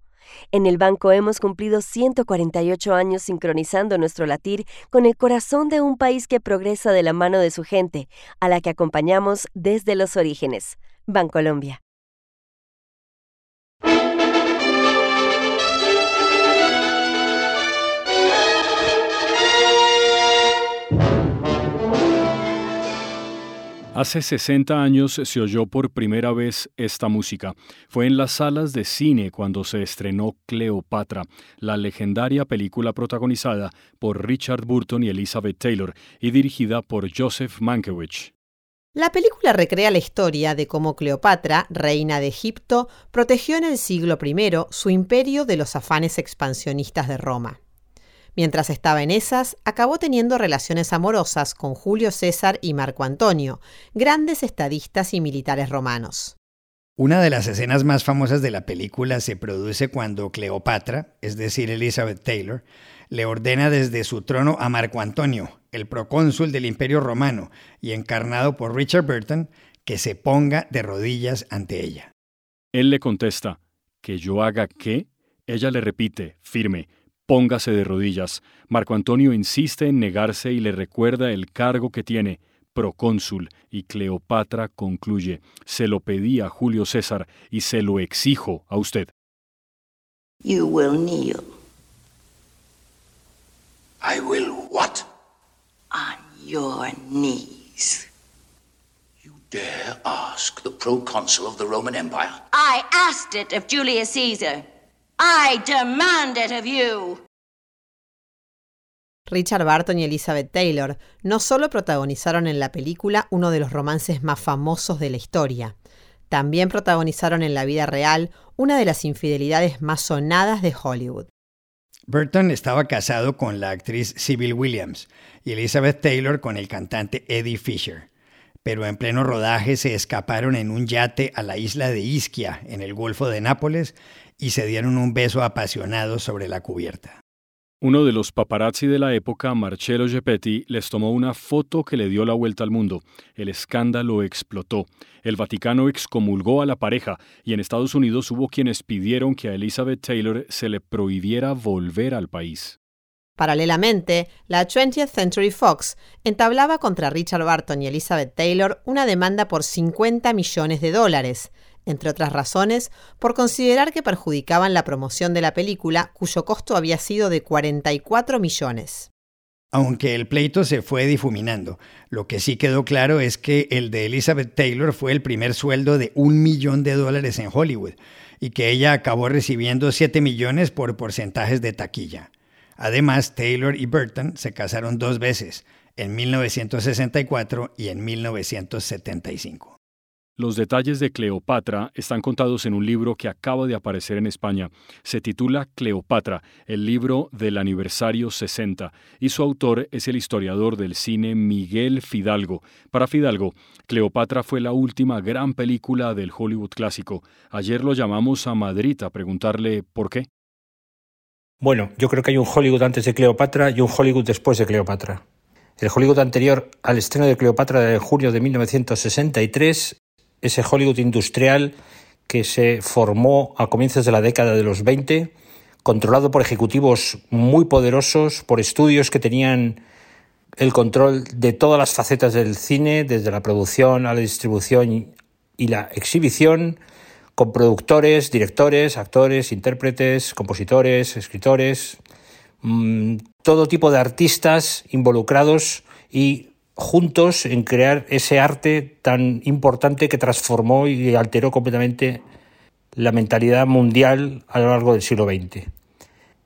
En 0.51 0.65
el 0.65 0.77
banco 0.77 1.11
hemos 1.11 1.39
cumplido 1.39 1.81
148 1.81 2.93
años 2.93 3.23
sincronizando 3.23 3.97
nuestro 3.97 4.25
latir 4.25 4.65
con 4.89 5.05
el 5.05 5.15
corazón 5.15 5.69
de 5.69 5.81
un 5.81 5.97
país 5.97 6.27
que 6.27 6.39
progresa 6.39 6.91
de 6.91 7.03
la 7.03 7.13
mano 7.13 7.39
de 7.39 7.51
su 7.51 7.63
gente, 7.63 8.07
a 8.39 8.49
la 8.49 8.61
que 8.61 8.69
acompañamos 8.69 9.47
desde 9.53 9.95
los 9.95 10.17
orígenes. 10.17 10.77
Bancolombia. 11.05 11.81
Hace 23.99 24.21
60 24.21 24.81
años 24.81 25.19
se 25.21 25.41
oyó 25.41 25.65
por 25.65 25.91
primera 25.91 26.31
vez 26.31 26.69
esta 26.77 27.09
música. 27.09 27.53
Fue 27.89 28.07
en 28.07 28.15
las 28.15 28.31
salas 28.31 28.71
de 28.71 28.85
cine 28.85 29.29
cuando 29.29 29.65
se 29.65 29.83
estrenó 29.83 30.37
Cleopatra, 30.45 31.23
la 31.57 31.75
legendaria 31.75 32.45
película 32.45 32.93
protagonizada 32.93 33.71
por 33.99 34.25
Richard 34.25 34.65
Burton 34.65 35.03
y 35.03 35.09
Elizabeth 35.09 35.57
Taylor 35.57 35.93
y 36.21 36.31
dirigida 36.31 36.81
por 36.81 37.09
Joseph 37.13 37.59
Mankiewicz. 37.59 38.31
La 38.93 39.11
película 39.11 39.51
recrea 39.51 39.91
la 39.91 39.97
historia 39.97 40.55
de 40.55 40.65
cómo 40.65 40.95
Cleopatra, 40.95 41.67
reina 41.69 42.21
de 42.21 42.27
Egipto, 42.27 42.87
protegió 43.11 43.57
en 43.57 43.65
el 43.65 43.77
siglo 43.77 44.17
I 44.23 44.51
su 44.69 44.89
imperio 44.89 45.43
de 45.43 45.57
los 45.57 45.75
afanes 45.75 46.19
expansionistas 46.19 47.09
de 47.09 47.17
Roma. 47.17 47.59
Mientras 48.35 48.69
estaba 48.69 49.03
en 49.03 49.11
esas, 49.11 49.57
acabó 49.65 49.97
teniendo 49.97 50.37
relaciones 50.37 50.93
amorosas 50.93 51.53
con 51.53 51.75
Julio 51.75 52.11
César 52.11 52.59
y 52.61 52.73
Marco 52.73 53.03
Antonio, 53.03 53.59
grandes 53.93 54.43
estadistas 54.43 55.13
y 55.13 55.21
militares 55.21 55.69
romanos. 55.69 56.37
Una 56.95 57.21
de 57.21 57.29
las 57.29 57.47
escenas 57.47 57.85
más 57.85 58.03
famosas 58.03 58.41
de 58.41 58.51
la 58.51 58.65
película 58.65 59.21
se 59.21 59.37
produce 59.37 59.87
cuando 59.87 60.31
Cleopatra, 60.31 61.15
es 61.21 61.37
decir, 61.37 61.71
Elizabeth 61.71 62.21
Taylor, 62.21 62.65
le 63.07 63.25
ordena 63.25 63.69
desde 63.69 64.03
su 64.03 64.21
trono 64.23 64.57
a 64.59 64.67
Marco 64.67 64.99
Antonio, 64.99 65.61
el 65.71 65.87
procónsul 65.87 66.51
del 66.51 66.65
Imperio 66.65 66.99
Romano 66.99 67.51
y 67.79 67.91
encarnado 67.91 68.57
por 68.57 68.75
Richard 68.75 69.05
Burton, 69.05 69.49
que 69.85 69.97
se 69.97 70.15
ponga 70.15 70.67
de 70.71 70.81
rodillas 70.81 71.47
ante 71.49 71.83
ella. 71.85 72.11
Él 72.73 72.89
le 72.89 72.99
contesta, 72.99 73.61
¿que 74.01 74.17
yo 74.17 74.43
haga 74.43 74.67
qué? 74.67 75.07
Ella 75.47 75.71
le 75.71 75.81
repite, 75.81 76.37
firme, 76.41 76.89
Póngase 77.29 77.69
de 77.69 77.83
rodillas. 77.83 78.41
Marco 78.69 78.95
Antonio 78.95 79.33
insiste 79.33 79.85
en 79.85 79.99
negarse 79.99 80.51
y 80.51 80.59
le 80.59 80.71
recuerda 80.71 81.29
el 81.29 81.51
cargo 81.51 81.91
que 81.91 82.03
tiene, 82.03 82.39
procónsul, 82.73 83.49
y 83.69 83.83
Cleopatra 83.83 84.67
concluye, 84.67 85.39
se 85.63 85.87
lo 85.87 85.99
pedí 85.99 86.39
a 86.39 86.49
Julio 86.49 86.87
César 86.87 87.27
y 87.51 87.61
se 87.61 87.83
lo 87.83 87.99
exijo 87.99 88.65
a 88.67 88.77
usted. 88.77 89.09
You 90.43 90.65
will 90.65 90.97
kneel. 90.97 91.43
I 94.01 94.19
will 94.21 94.67
what? 94.71 95.03
On 95.91 96.17
your 96.43 96.87
knees. 97.11 98.07
You 99.21 99.33
dare 99.51 100.01
ask 100.03 100.63
the 100.63 100.71
proconsul 100.71 101.45
of 101.45 101.59
the 101.59 101.65
Roman 101.65 101.93
Empire? 101.93 102.41
I 102.53 102.81
asked 102.91 103.39
it 103.39 103.53
of 103.53 103.67
Julius 103.67 104.09
Caesar. 104.13 104.63
I 105.19 105.61
demand 105.65 106.37
it 106.37 106.51
of 106.51 106.65
you. 106.65 107.19
Richard 109.29 109.65
Barton 109.65 109.99
y 109.99 110.05
Elizabeth 110.05 110.51
Taylor 110.51 110.97
no 111.21 111.39
solo 111.39 111.69
protagonizaron 111.69 112.47
en 112.47 112.59
la 112.59 112.71
película 112.71 113.27
uno 113.29 113.51
de 113.51 113.59
los 113.59 113.71
romances 113.71 114.23
más 114.23 114.39
famosos 114.39 114.99
de 114.99 115.09
la 115.09 115.17
historia, 115.17 115.75
también 116.29 116.69
protagonizaron 116.69 117.43
en 117.43 117.53
la 117.53 117.65
vida 117.65 117.85
real 117.85 118.31
una 118.55 118.77
de 118.77 118.85
las 118.85 119.03
infidelidades 119.03 119.81
más 119.81 120.01
sonadas 120.01 120.61
de 120.61 120.73
Hollywood. 120.81 121.27
Burton 122.07 122.49
estaba 122.49 122.85
casado 122.85 123.37
con 123.37 123.59
la 123.59 123.71
actriz 123.71 124.15
Sybil 124.17 124.53
Williams 124.53 125.09
y 125.43 125.51
Elizabeth 125.51 126.01
Taylor 126.01 126.39
con 126.39 126.57
el 126.57 126.67
cantante 126.67 127.23
Eddie 127.27 127.57
Fisher, 127.57 128.09
pero 128.63 128.85
en 128.85 128.97
pleno 128.97 129.23
rodaje 129.23 129.77
se 129.77 129.93
escaparon 129.93 130.55
en 130.55 130.71
un 130.71 130.87
yate 130.87 131.31
a 131.35 131.43
la 131.43 131.57
isla 131.57 131.89
de 131.89 131.99
Ischia, 131.99 132.61
en 132.65 132.81
el 132.81 132.93
Golfo 132.93 133.27
de 133.27 133.41
Nápoles, 133.41 133.95
y 134.39 134.51
se 134.51 134.65
dieron 134.65 134.97
un 134.97 135.13
beso 135.13 135.43
apasionado 135.43 136.17
sobre 136.17 136.47
la 136.47 136.61
cubierta. 136.61 137.21
Uno 137.81 138.03
de 138.03 138.11
los 138.11 138.33
paparazzi 138.33 138.87
de 138.87 138.99
la 138.99 139.13
época, 139.13 139.53
Marcello 139.53 140.07
Geppetti, 140.09 140.65
les 140.67 140.89
tomó 140.89 141.13
una 141.13 141.33
foto 141.33 141.85
que 141.85 141.95
le 141.95 142.09
dio 142.09 142.25
la 142.25 142.33
vuelta 142.33 142.65
al 142.65 142.71
mundo. 142.71 143.01
El 143.35 143.47
escándalo 143.47 144.21
explotó. 144.21 144.85
El 145.23 145.37
Vaticano 145.37 145.87
excomulgó 145.87 146.61
a 146.61 146.65
la 146.65 146.75
pareja 146.75 147.17
y 147.45 147.53
en 147.53 147.61
Estados 147.61 147.95
Unidos 147.95 148.31
hubo 148.31 148.49
quienes 148.49 148.83
pidieron 148.83 149.33
que 149.33 149.47
a 149.47 149.53
Elizabeth 149.53 150.01
Taylor 150.01 150.45
se 150.49 150.67
le 150.67 150.81
prohibiera 150.81 151.53
volver 151.53 152.15
al 152.15 152.27
país. 152.27 152.81
Paralelamente, 153.37 154.27
la 154.49 154.67
20th 154.67 155.07
Century 155.07 155.49
Fox 155.49 155.95
entablaba 156.25 156.79
contra 156.79 157.09
Richard 157.09 157.45
Barton 157.45 157.81
y 157.81 157.87
Elizabeth 157.87 158.35
Taylor 158.35 158.81
una 158.83 159.05
demanda 159.05 159.47
por 159.47 159.63
50 159.63 160.33
millones 160.33 160.81
de 160.81 160.91
dólares, 160.91 161.53
entre 161.85 162.09
otras 162.09 162.33
razones, 162.33 162.91
por 163.19 163.33
considerar 163.33 163.91
que 163.91 164.03
perjudicaban 164.03 164.73
la 164.73 164.83
promoción 164.83 165.33
de 165.33 165.41
la 165.41 165.53
película, 165.53 166.11
cuyo 166.13 166.45
costo 166.45 166.75
había 166.75 166.97
sido 166.97 167.29
de 167.29 167.43
44 167.43 168.39
millones. 168.39 169.11
aunque 169.71 170.15
el 170.15 170.27
pleito 170.27 170.63
se 170.63 170.81
fue 170.81 171.05
difuminando. 171.05 171.77
Lo 172.09 172.27
que 172.27 172.39
sí 172.39 172.57
quedó 172.57 172.85
claro 172.85 173.19
es 173.19 173.37
que 173.37 173.67
el 173.69 173.91
de 173.91 174.07
Elizabeth 174.07 174.55
Taylor 174.55 174.93
fue 174.93 175.11
el 175.11 175.21
primer 175.21 175.53
sueldo 175.53 175.99
de 175.99 176.11
un 176.15 176.41
millón 176.41 176.81
de 176.81 176.93
dólares 176.93 177.37
en 177.37 177.49
Hollywood 177.53 177.93
y 178.39 178.49
que 178.49 178.71
ella 178.71 178.93
acabó 178.93 179.29
recibiendo 179.29 179.91
7 179.91 180.21
millones 180.21 180.71
por 180.71 180.97
porcentajes 180.97 181.61
de 181.61 181.73
taquilla. 181.73 182.31
Además, 182.77 183.35
Taylor 183.35 183.75
y 183.75 183.85
Burton 183.85 184.37
se 184.37 184.53
casaron 184.53 184.97
dos 184.97 185.19
veces, 185.19 185.65
en 185.97 186.15
1964 186.15 187.73
y 187.77 187.89
en 187.89 188.03
1975. 188.05 189.78
Los 190.39 190.55
detalles 190.55 191.01
de 191.01 191.11
Cleopatra 191.11 191.91
están 191.95 192.21
contados 192.21 192.65
en 192.65 192.73
un 192.73 192.85
libro 192.85 193.15
que 193.15 193.27
acaba 193.27 193.67
de 193.67 193.75
aparecer 193.75 194.15
en 194.15 194.25
España. 194.25 194.69
Se 195.03 195.19
titula 195.19 195.67
Cleopatra, 195.75 196.41
el 196.65 196.85
libro 196.85 197.27
del 197.33 197.57
aniversario 197.57 198.31
60, 198.31 198.93
y 199.19 199.27
su 199.27 199.43
autor 199.43 199.89
es 199.91 200.07
el 200.07 200.15
historiador 200.15 200.77
del 200.77 200.95
cine 200.95 201.35
Miguel 201.35 202.01
Fidalgo. 202.01 202.63
Para 202.89 203.07
Fidalgo, 203.07 203.53
Cleopatra 203.85 204.41
fue 204.41 204.61
la 204.61 204.71
última 204.71 205.19
gran 205.19 205.55
película 205.55 206.13
del 206.13 206.31
Hollywood 206.31 206.69
clásico. 206.69 207.21
Ayer 207.49 207.83
lo 207.83 207.91
llamamos 207.91 208.47
a 208.47 208.55
Madrid 208.55 209.03
a 209.03 209.09
preguntarle 209.09 209.83
por 209.83 210.09
qué. 210.09 210.27
Bueno, 211.59 211.89
yo 211.97 212.07
creo 212.07 212.23
que 212.23 212.31
hay 212.31 212.37
un 212.37 212.47
Hollywood 212.47 212.83
antes 212.83 213.03
de 213.03 213.13
Cleopatra 213.13 213.71
y 213.71 213.81
un 213.81 213.89
Hollywood 213.93 214.23
después 214.23 214.57
de 214.57 214.65
Cleopatra. 214.65 215.21
El 215.81 215.89
Hollywood 215.93 216.19
anterior 216.19 216.71
al 216.81 216.97
estreno 216.97 217.27
de 217.27 217.35
Cleopatra 217.35 217.81
de 217.81 217.99
junio 217.99 218.31
de 218.31 218.39
1963 218.39 219.99
ese 220.41 220.63
Hollywood 220.69 220.97
industrial 220.97 221.73
que 222.27 222.43
se 222.43 222.81
formó 222.81 223.55
a 223.57 223.67
comienzos 223.67 224.05
de 224.05 224.11
la 224.11 224.21
década 224.21 224.55
de 224.55 224.63
los 224.63 224.83
20, 224.83 225.33
controlado 225.83 226.31
por 226.31 226.41
ejecutivos 226.41 227.19
muy 227.29 227.65
poderosos, 227.65 228.43
por 228.43 228.59
estudios 228.59 229.09
que 229.09 229.19
tenían 229.19 229.81
el 230.57 230.73
control 230.73 231.23
de 231.23 231.53
todas 231.53 231.79
las 231.79 231.93
facetas 231.93 232.33
del 232.33 232.55
cine, 232.55 233.03
desde 233.03 233.31
la 233.31 233.41
producción 233.41 234.05
a 234.05 234.13
la 234.13 234.19
distribución 234.19 235.13
y 235.57 235.67
la 235.67 235.89
exhibición, 235.93 236.79
con 237.39 237.53
productores, 237.53 238.31
directores, 238.31 238.97
actores, 238.97 239.53
intérpretes, 239.53 240.33
compositores, 240.33 241.15
escritores, 241.15 241.97
mm, 242.61 243.15
todo 243.43 243.65
tipo 243.65 243.91
de 243.91 243.97
artistas 243.97 244.83
involucrados 244.89 245.83
y 246.11 246.49
juntos 246.79 247.45
en 247.45 247.63
crear 247.63 248.05
ese 248.09 248.39
arte 248.39 248.97
tan 249.01 249.41
importante 249.43 250.09
que 250.09 250.17
transformó 250.17 250.87
y 250.87 251.15
alteró 251.15 251.51
completamente 251.51 252.21
la 252.93 253.11
mentalidad 253.11 253.67
mundial 253.67 254.43
a 254.47 254.59
lo 254.59 254.69
largo 254.69 254.93
del 254.93 255.01
siglo 255.01 255.25
XX. 255.25 255.67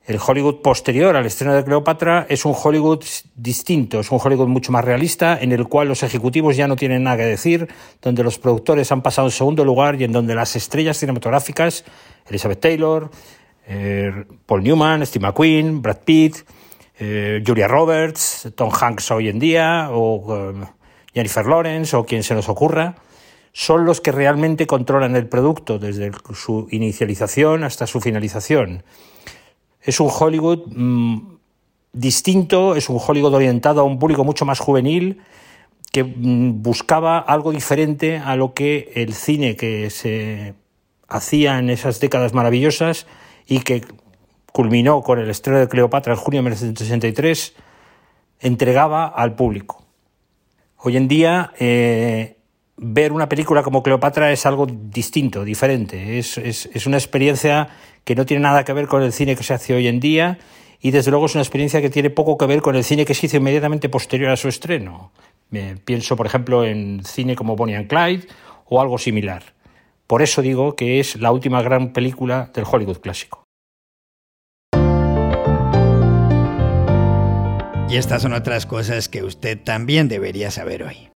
El 0.06 0.20
Hollywood 0.20 0.62
posterior 0.62 1.16
al 1.16 1.26
estreno 1.26 1.54
de 1.54 1.64
Cleopatra 1.64 2.26
es 2.28 2.44
un 2.44 2.54
Hollywood 2.62 3.06
distinto, 3.36 4.02
es 4.02 4.12
un 4.12 4.20
Hollywood 4.22 4.50
mucho 4.50 4.74
más 4.74 4.84
realista, 4.84 5.40
en 5.40 5.54
el 5.54 5.66
cual 5.70 5.88
los 5.88 6.04
ejecutivos 6.04 6.58
ya 6.58 6.68
no 6.68 6.76
tienen 6.76 7.04
nada 7.04 7.18
que 7.18 7.26
decir, 7.26 7.70
donde 8.02 8.22
los 8.22 8.38
productores 8.38 8.92
han 8.92 9.02
pasado 9.02 9.28
en 9.28 9.32
segundo 9.32 9.64
lugar 9.64 10.02
y 10.02 10.04
en 10.04 10.12
donde 10.12 10.36
las 10.36 10.58
estrellas 10.58 10.98
cinematográficas, 10.98 11.86
Elizabeth 12.28 12.60
Taylor, 12.60 13.10
eh, 13.66 14.26
Paul 14.46 14.64
Newman, 14.64 15.06
Steve 15.06 15.26
McQueen, 15.26 15.82
Brad 15.82 16.00
Pitt, 16.04 16.36
eh, 17.00 17.44
Julia 17.46 17.68
Roberts, 17.68 18.52
Tom 18.56 18.70
Hanks 18.72 19.12
hoy 19.12 19.30
en 19.30 19.40
día, 19.40 19.90
o 19.92 20.52
eh, 20.52 20.66
Jennifer 21.14 21.46
Lawrence, 21.46 21.96
o 21.96 22.06
quien 22.06 22.24
se 22.24 22.36
nos 22.36 22.50
ocurra, 22.50 22.96
son 23.52 23.86
los 23.86 24.02
que 24.02 24.12
realmente 24.12 24.68
controlan 24.68 25.16
el 25.16 25.28
producto 25.28 25.80
desde 25.80 26.12
su 26.34 26.68
inicialización 26.72 27.64
hasta 27.64 27.88
su 27.88 28.02
finalización. 28.02 28.84
Es 29.82 30.00
un 30.00 30.10
Hollywood 30.12 30.68
mm, 30.68 31.38
distinto, 31.94 32.76
es 32.76 32.90
un 32.90 33.00
Hollywood 33.06 33.36
orientado 33.36 33.82
a 33.82 33.84
un 33.84 34.00
público 34.00 34.24
mucho 34.24 34.46
más 34.46 34.60
juvenil 34.60 35.22
que 35.92 36.04
mm, 36.04 36.64
buscaba 36.64 37.20
algo 37.20 37.52
diferente 37.52 38.18
a 38.18 38.36
lo 38.36 38.54
que 38.54 38.92
el 38.96 39.14
cine 39.14 39.56
que 39.56 39.90
se 39.92 40.56
hacía 41.08 41.60
en 41.60 41.70
esas 41.70 42.00
décadas 42.00 42.34
maravillosas 42.34 43.06
y 43.46 43.60
que 43.60 43.84
culminó 44.54 45.02
con 45.02 45.20
el 45.20 45.30
estreno 45.30 45.60
de 45.60 45.68
Cleopatra 45.68 46.14
en 46.14 46.20
junio 46.20 46.38
de 46.38 46.44
1963, 46.44 47.56
entregaba 48.40 49.08
al 49.08 49.36
público. 49.36 49.84
Hoy 50.78 50.96
en 50.96 51.08
día, 51.08 51.52
eh, 51.60 52.38
ver 52.78 53.12
una 53.12 53.28
película 53.28 53.64
como 53.64 53.82
Cleopatra 53.82 54.32
es 54.32 54.46
algo 54.46 54.68
distinto, 54.68 55.44
diferente. 55.44 56.20
Es, 56.20 56.38
es, 56.38 56.86
una 56.86 56.98
experiencia 56.98 57.70
que 58.04 58.16
no 58.16 58.26
tiene 58.26 58.44
nada 58.44 58.64
que 58.64 58.74
ver 58.74 58.88
con 58.88 59.02
el 59.02 59.12
cine 59.12 59.36
que 59.36 59.44
se 59.44 59.56
hace 59.56 59.74
hoy 59.74 59.88
en 59.88 60.00
día 60.00 60.38
y 60.82 60.92
desde 60.92 61.10
luego 61.10 61.26
es 61.26 61.36
una 61.36 61.42
experiencia 61.42 61.82
que 61.82 61.90
tiene 61.90 62.12
poco 62.12 62.38
que 62.38 62.46
ver 62.46 62.62
con 62.62 62.76
el 62.76 62.84
cine 62.84 63.06
que 63.06 63.16
se 63.16 63.26
hizo 63.26 63.38
inmediatamente 63.38 63.90
posterior 63.90 64.30
a 64.30 64.38
su 64.38 64.50
estreno. 64.50 65.12
pienso, 65.86 66.16
por 66.16 66.28
ejemplo, 66.28 66.64
en 66.64 67.04
cine 67.06 67.36
como 67.36 67.56
Bonnie 67.56 67.76
and 67.76 67.88
Clyde 67.88 68.28
o 68.66 68.80
algo 68.80 69.00
similar. 69.00 69.44
Por 70.06 70.22
eso 70.22 70.44
digo 70.44 70.76
que 70.76 71.00
es 71.00 71.16
la 71.16 71.32
última 71.32 71.62
gran 71.64 71.94
película 71.94 72.52
del 72.54 72.66
Hollywood 72.70 73.00
clásico. 73.00 73.43
Y 77.94 77.98
estas 77.98 78.24
son 78.24 78.34
otras 78.34 78.66
cosas 78.66 79.08
que 79.08 79.22
usted 79.22 79.56
también 79.56 80.08
debería 80.08 80.50
saber 80.50 80.82
hoy. 80.82 81.12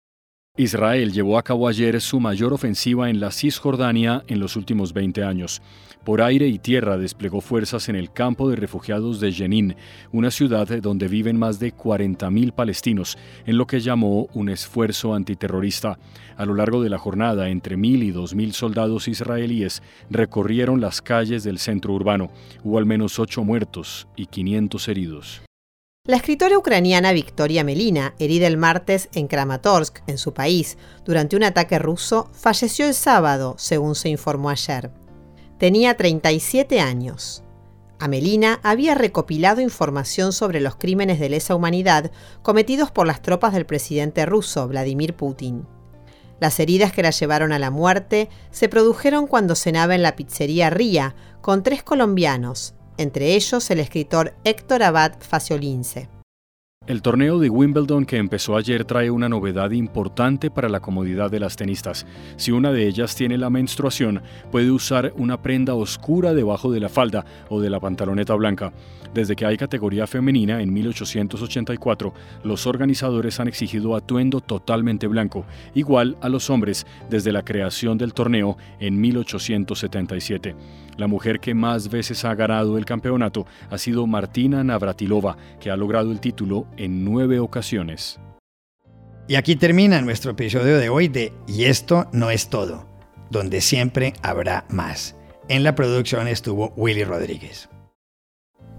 Israel 0.58 1.10
llevó 1.10 1.38
a 1.38 1.42
cabo 1.42 1.68
ayer 1.68 1.98
su 2.02 2.20
mayor 2.20 2.52
ofensiva 2.52 3.08
en 3.08 3.18
la 3.18 3.30
Cisjordania 3.30 4.24
en 4.26 4.40
los 4.40 4.56
últimos 4.56 4.92
20 4.92 5.24
años. 5.24 5.62
Por 6.04 6.20
aire 6.20 6.48
y 6.48 6.58
tierra 6.58 6.98
desplegó 6.98 7.40
fuerzas 7.40 7.88
en 7.88 7.96
el 7.96 8.12
campo 8.12 8.50
de 8.50 8.56
refugiados 8.56 9.20
de 9.20 9.32
Jenin, 9.32 9.74
una 10.12 10.30
ciudad 10.30 10.68
donde 10.82 11.08
viven 11.08 11.38
más 11.38 11.58
de 11.58 11.74
40.000 11.74 12.52
palestinos, 12.52 13.16
en 13.46 13.56
lo 13.56 13.66
que 13.66 13.80
llamó 13.80 14.28
un 14.34 14.50
esfuerzo 14.50 15.14
antiterrorista. 15.14 15.98
A 16.36 16.44
lo 16.44 16.52
largo 16.52 16.82
de 16.82 16.90
la 16.90 16.98
jornada, 16.98 17.48
entre 17.48 17.78
1.000 17.78 18.02
y 18.02 18.12
2.000 18.12 18.52
soldados 18.52 19.08
israelíes 19.08 19.82
recorrieron 20.10 20.82
las 20.82 21.00
calles 21.00 21.42
del 21.42 21.58
centro 21.58 21.94
urbano. 21.94 22.30
Hubo 22.62 22.76
al 22.76 22.84
menos 22.84 23.18
8 23.18 23.44
muertos 23.44 24.08
y 24.14 24.26
500 24.26 24.88
heridos. 24.88 25.46
La 26.06 26.14
escritora 26.14 26.56
ucraniana 26.56 27.10
Victoria 27.10 27.64
Melina, 27.64 28.14
herida 28.20 28.46
el 28.46 28.56
martes 28.56 29.08
en 29.12 29.26
Kramatorsk, 29.26 30.04
en 30.06 30.18
su 30.18 30.32
país, 30.32 30.78
durante 31.04 31.34
un 31.34 31.42
ataque 31.42 31.80
ruso, 31.80 32.30
falleció 32.32 32.86
el 32.86 32.94
sábado, 32.94 33.56
según 33.58 33.96
se 33.96 34.08
informó 34.08 34.50
ayer. 34.50 34.92
Tenía 35.58 35.96
37 35.96 36.78
años. 36.78 37.42
Amelina 37.98 38.60
había 38.62 38.94
recopilado 38.94 39.60
información 39.60 40.32
sobre 40.32 40.60
los 40.60 40.76
crímenes 40.76 41.18
de 41.18 41.28
lesa 41.28 41.56
humanidad 41.56 42.12
cometidos 42.42 42.92
por 42.92 43.08
las 43.08 43.20
tropas 43.20 43.52
del 43.52 43.66
presidente 43.66 44.26
ruso, 44.26 44.68
Vladimir 44.68 45.16
Putin. 45.16 45.66
Las 46.38 46.60
heridas 46.60 46.92
que 46.92 47.02
la 47.02 47.10
llevaron 47.10 47.50
a 47.50 47.58
la 47.58 47.72
muerte 47.72 48.28
se 48.52 48.68
produjeron 48.68 49.26
cuando 49.26 49.56
cenaba 49.56 49.96
en 49.96 50.02
la 50.02 50.14
pizzería 50.14 50.70
Ría 50.70 51.16
con 51.40 51.64
tres 51.64 51.82
colombianos, 51.82 52.76
entre 52.98 53.34
ellos 53.34 53.70
el 53.70 53.80
escritor 53.80 54.34
Héctor 54.44 54.82
Abad 54.82 55.14
Faciolince. 55.20 56.08
El 56.86 57.02
torneo 57.02 57.40
de 57.40 57.50
Wimbledon 57.50 58.04
que 58.04 58.16
empezó 58.16 58.56
ayer 58.56 58.84
trae 58.84 59.10
una 59.10 59.28
novedad 59.28 59.72
importante 59.72 60.52
para 60.52 60.68
la 60.68 60.78
comodidad 60.78 61.32
de 61.32 61.40
las 61.40 61.56
tenistas. 61.56 62.06
Si 62.36 62.52
una 62.52 62.70
de 62.70 62.86
ellas 62.86 63.16
tiene 63.16 63.38
la 63.38 63.50
menstruación, 63.50 64.22
puede 64.52 64.70
usar 64.70 65.12
una 65.16 65.42
prenda 65.42 65.74
oscura 65.74 66.32
debajo 66.32 66.70
de 66.70 66.78
la 66.78 66.88
falda 66.88 67.24
o 67.48 67.60
de 67.60 67.70
la 67.70 67.80
pantaloneta 67.80 68.34
blanca. 68.36 68.72
Desde 69.12 69.34
que 69.34 69.44
hay 69.44 69.56
categoría 69.56 70.06
femenina 70.06 70.62
en 70.62 70.72
1884, 70.72 72.14
los 72.44 72.68
organizadores 72.68 73.40
han 73.40 73.48
exigido 73.48 73.96
atuendo 73.96 74.40
totalmente 74.40 75.08
blanco, 75.08 75.44
igual 75.74 76.16
a 76.20 76.28
los 76.28 76.50
hombres 76.50 76.86
desde 77.10 77.32
la 77.32 77.44
creación 77.44 77.98
del 77.98 78.14
torneo 78.14 78.58
en 78.78 79.00
1877. 79.00 80.54
La 80.96 81.06
mujer 81.06 81.40
que 81.40 81.54
más 81.54 81.90
veces 81.90 82.24
ha 82.24 82.34
ganado 82.34 82.78
el 82.78 82.86
campeonato 82.86 83.46
ha 83.70 83.78
sido 83.78 84.06
Martina 84.06 84.64
Navratilova, 84.64 85.36
que 85.60 85.70
ha 85.70 85.76
logrado 85.76 86.10
el 86.10 86.20
título 86.20 86.66
en 86.76 87.04
nueve 87.04 87.38
ocasiones. 87.38 88.18
Y 89.28 89.34
aquí 89.34 89.56
termina 89.56 90.00
nuestro 90.00 90.30
episodio 90.30 90.78
de 90.78 90.88
hoy 90.88 91.08
de 91.08 91.34
Y 91.46 91.64
esto 91.64 92.08
no 92.12 92.30
es 92.30 92.48
todo, 92.48 92.88
donde 93.28 93.60
siempre 93.60 94.14
habrá 94.22 94.64
más. 94.70 95.16
En 95.48 95.64
la 95.64 95.74
producción 95.74 96.28
estuvo 96.28 96.72
Willy 96.76 97.04
Rodríguez. 97.04 97.68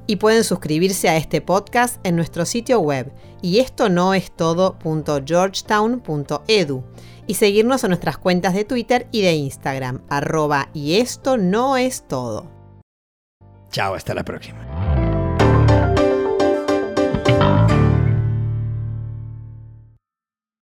Y 0.08 0.15
pueden 0.15 0.43
suscribirse 0.45 1.10
a 1.10 1.17
este 1.17 1.41
podcast 1.41 1.99
en 2.06 2.15
nuestro 2.15 2.45
sitio 2.45 2.80
web 2.80 3.12
y 3.41 3.60
esto 3.60 3.89
no 3.89 4.13
es 4.13 4.32
todo.georgetown.edu 4.32 6.84
y 7.28 7.36
seguirnos 7.36 7.84
en 7.84 7.90
nuestras 7.90 8.18
cuentas 8.18 8.54
de 8.54 8.66
Twitter 8.66 9.08
y 9.12 9.22
de 9.22 9.34
Instagram, 9.34 10.02
arroba 10.10 10.70
y 10.74 10.98
esto 10.98 11.38
no 11.38 11.78
es 11.78 12.08
todo. 12.08 12.50
Chao, 13.70 13.94
hasta 13.94 14.13
la 14.13 14.24
próxima. 14.24 14.96